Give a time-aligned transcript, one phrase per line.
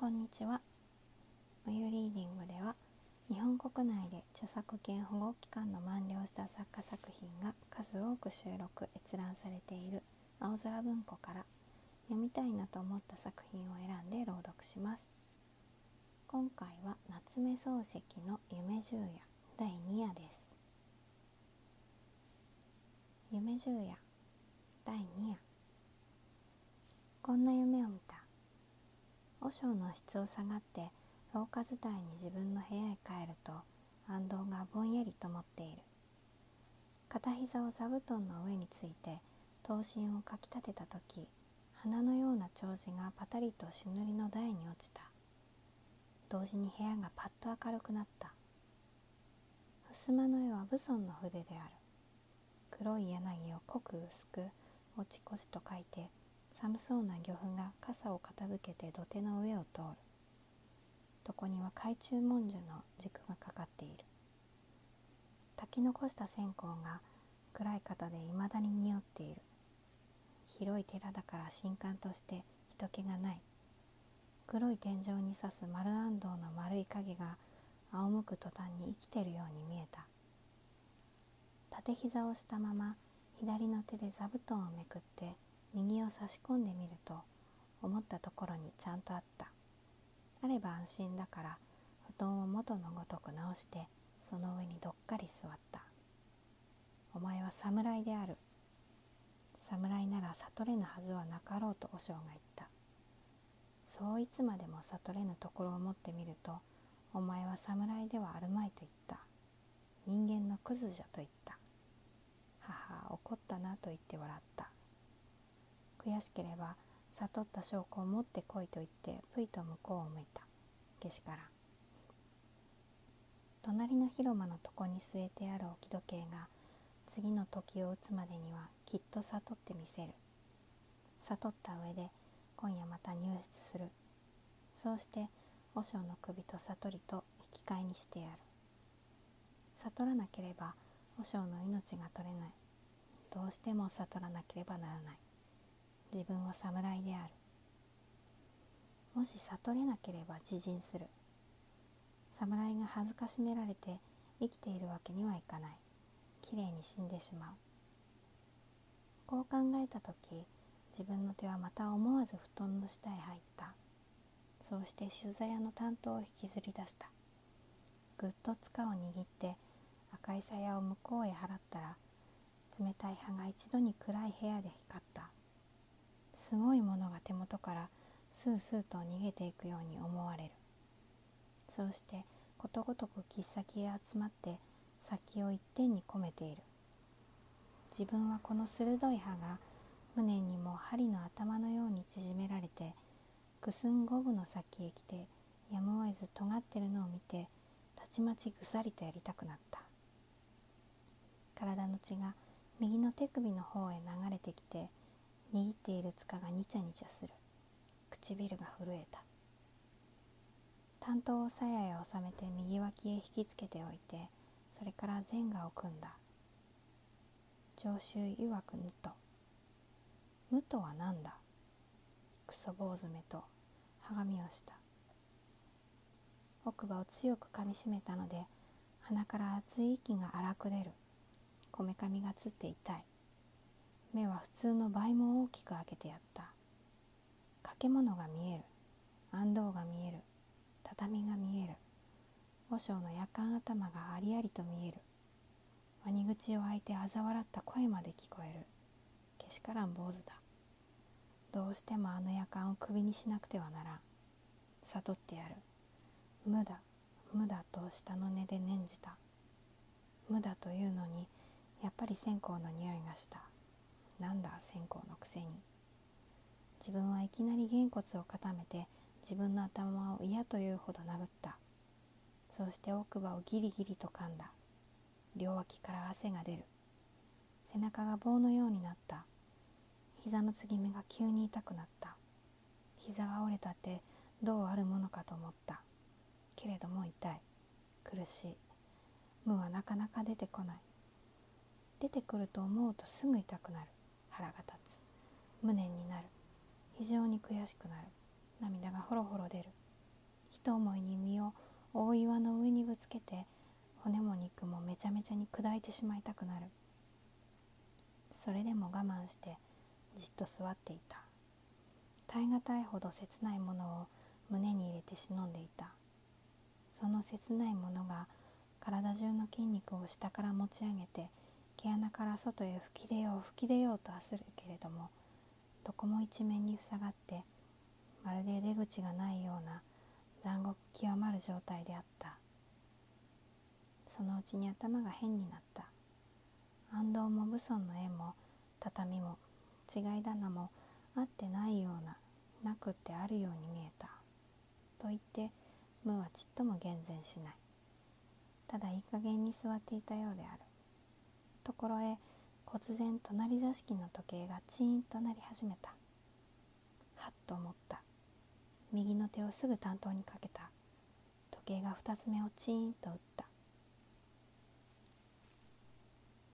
[0.00, 0.62] こんにちは。
[1.66, 2.74] まゆリーディングでは
[3.28, 10.02] 日本国内で著作権保護期間の満了した作家作品が数多く収録閲覧されている
[10.40, 11.44] 青空文庫から
[12.08, 15.02] 読みたいなと思った作品を選んで朗読します。
[16.28, 19.06] 今回は夏目漱石の夢十夜
[19.58, 20.22] 第2夜で
[23.30, 23.34] す。
[23.34, 23.98] 夢十夜
[24.86, 25.36] 第2夜
[27.20, 28.19] こんな夢を見た
[29.40, 30.90] 和尚の質を下がって
[31.34, 33.52] 廊下伝いに自分の部屋へ帰ると
[34.06, 35.78] 安藤がぼんやりと持っている。
[37.08, 39.18] 片膝を座布団の上について
[39.62, 41.26] 刀身をかきたてた時
[41.82, 45.00] 花のような長子がパタリと朱塗りの台に落ちた。
[46.28, 48.32] 同時に部屋がパッと明るくなった。
[49.90, 51.72] 襖の絵は武尊の筆である。
[52.70, 54.42] 黒い柳を濃く薄く
[54.98, 56.10] 落ちこしと書いて
[56.60, 59.84] 寒そうな漁夫が傘を傾けて土手の上を通る。
[61.26, 64.04] 床には懐中文殊の軸がかかっている。
[65.56, 67.00] 炊き残した線香が
[67.54, 69.40] 暗い肩でいまだに匂っている。
[70.58, 72.42] 広い寺だから新館として
[72.76, 73.40] 人気がない。
[74.46, 77.38] 黒い天井に刺す丸安藤の丸い影が
[77.90, 80.04] 仰向く途端に生きてるように見えた。
[81.70, 82.96] 縦膝をしたまま
[83.40, 85.32] 左の手で座布団をめくって
[85.74, 87.14] 右を差し込んでみると
[87.82, 89.50] 思ったところにちゃんとあった。
[90.42, 91.58] あれば安心だから
[92.16, 93.86] 布団を元のごとく直して
[94.28, 95.82] その上にどっかり座った。
[97.14, 98.36] お前は侍である。
[99.68, 102.68] 侍なら悟れぬはずはなかろうと和尚が言った。
[103.86, 106.58] そういつまでも悟れぬところを持ってみると
[107.12, 109.18] お前は侍ではあるまいと言った。
[110.06, 111.58] 人間のクズじゃと言った。
[112.60, 114.69] 母怒ったなと言って笑った。
[116.04, 116.76] 悔しければ
[117.18, 120.42] 悟った証拠を持ってこいと言ってぷいと向こうを向いた。
[121.00, 121.38] けしから
[123.62, 126.48] 隣の広間の床に据えてある置き時計が
[127.06, 130.08] 次の時を打つまでにはきっと悟ってみせる。
[131.22, 132.08] 悟った上で
[132.56, 133.90] 今夜また入室する。
[134.82, 135.28] そうして
[135.74, 137.22] 和尚の首と悟りと
[137.54, 138.32] 引き換えにしてやる。
[139.78, 140.74] 悟らなければ
[141.18, 142.52] 和尚の命が取れない。
[143.30, 145.18] どうしても悟らなければならない。
[146.12, 147.30] 自分は侍である。
[149.14, 151.06] もし悟れなければ自陣する。
[152.38, 153.98] 侍が恥ずかしめられて
[154.40, 155.70] 生きているわけにはいかない。
[156.42, 157.50] きれいに死んでしまう。
[159.26, 160.14] こう考えた時
[160.90, 163.72] 自分の手はまた思わず布団の下へ入った。
[164.68, 167.08] そうして取材屋の担当を引きずり出した。
[168.18, 169.56] ぐっと塚を握って
[170.12, 171.96] 赤い鞘を向こうへ払ったら
[172.78, 175.09] 冷たい葉が一度に暗い部屋で光った。
[176.50, 177.88] すごいものが手元から
[178.42, 180.50] スースーと逃げていくように思われる。
[181.76, 182.24] そうして
[182.58, 184.56] ことごとく切っ先へ集まって
[185.08, 186.56] 先を一点に込めている。
[187.96, 189.58] 自分はこの鋭い刃が
[190.16, 192.94] 船にも針の頭のように縮められて
[193.60, 195.26] くすん五分の先へ来て
[195.72, 197.46] やむを得ず尖ってるのを見て
[197.94, 199.78] たちまちぐさりとやりたくなった。
[201.54, 202.34] 体の血が
[202.80, 204.88] 右の手首の方へ流れてきて
[205.52, 207.28] 握っている塚がニチャニチャする。
[208.10, 209.20] 唇が震えた。
[211.00, 214.28] 担当を鞘へ収めて右脇へ引きつけておいて
[214.78, 216.12] それから前画を組んだ。
[217.76, 219.10] 上州曰く無と。
[220.50, 221.34] 無とは何だ？
[222.46, 223.42] クソ坊主めと。
[224.06, 224.74] 鏡をした。
[226.64, 228.44] 奥歯を強く噛みしめたので
[229.00, 230.90] 鼻から熱い息が荒く出る。
[231.72, 233.02] こめかみがつって痛い。
[234.12, 236.50] 目は普通の倍も大きく開けてやった。
[237.62, 238.64] 掛物が見える。
[239.30, 240.18] 安藤が見える。
[240.82, 241.74] 畳が見える。
[242.70, 244.98] 和尚の夜間頭がありありと見える。
[246.04, 248.66] ワニ口を開いて嘲笑った声まで聞こえる。
[249.38, 250.32] けしからん坊主だ。
[251.52, 253.98] どうしてもあの夜間を首にしなくてはならん。
[254.86, 255.54] 悟ってやる。
[256.44, 256.80] 無だ。
[257.32, 259.16] 無だと下の根で念じた。
[260.28, 261.28] 無だというのに
[261.82, 263.49] やっぱり線香の匂いがした。
[264.20, 265.46] なんだ線香のくせに。
[266.78, 268.86] 自分はいきなりげんこつを固めて
[269.22, 271.56] 自分の頭を嫌というほど殴った。
[272.54, 274.50] そうして奥歯をギリギリと噛んだ。
[275.36, 276.64] 両脇から汗が出る。
[277.72, 279.24] 背中が棒のようになった。
[280.22, 282.16] 膝の継ぎ目が急に痛くなった。
[282.98, 284.02] 膝が折れたって
[284.42, 285.80] どうあるものかと思った。
[286.56, 287.40] けれども痛い。
[288.04, 288.56] 苦しい。
[289.46, 290.76] 無はなかなか出てこない。
[292.00, 293.86] 出てくると思うとすぐ痛くなる。
[294.40, 294.98] 腹が立つ。
[295.62, 296.24] 無念になる。
[296.98, 298.08] 非常に悔しくなる。
[298.60, 299.64] 涙がほろほろ出る。
[300.50, 301.52] 一思いに身を
[301.92, 303.46] 大岩の上にぶつけて
[304.02, 306.66] 骨も肉もめちゃめちゃに砕いてしまいたくなる。
[308.34, 309.58] それでも我慢して
[310.16, 311.20] じっと座っていた。
[312.26, 314.06] 耐え難いほど切ないものを
[314.50, 315.90] 胸に入れて忍んでいた。
[316.98, 318.26] その切ないものが
[318.80, 321.28] 体中の筋肉を下から持ち上げて
[321.82, 325.08] 毛穴から外へ吹き出よう吹き出ようと焦るけれども
[325.84, 327.42] どこも一面に塞がって
[328.24, 329.80] まるで出口がないような
[330.44, 332.34] 残酷極まる状態であった。
[334.06, 335.84] そのうちに頭が変になった。
[336.92, 338.34] 安藤も武尊の絵も
[338.78, 339.38] 畳も
[339.94, 340.70] 違い棚も
[341.16, 342.16] あってないような
[342.62, 344.08] なくってあるように見えた。
[344.98, 345.50] と言って
[346.04, 347.54] 無はちっとも厳然しない。
[348.66, 350.69] ただいい加減に座っていたようである。
[351.62, 352.16] ところへ
[352.66, 355.90] 忽然隣座敷の時計がチーンとなり始めた。
[357.16, 358.00] はっと思った。
[358.92, 360.70] 右の手をすぐ担当にかけた。
[361.50, 363.49] 時計が二つ目をチーンと打った。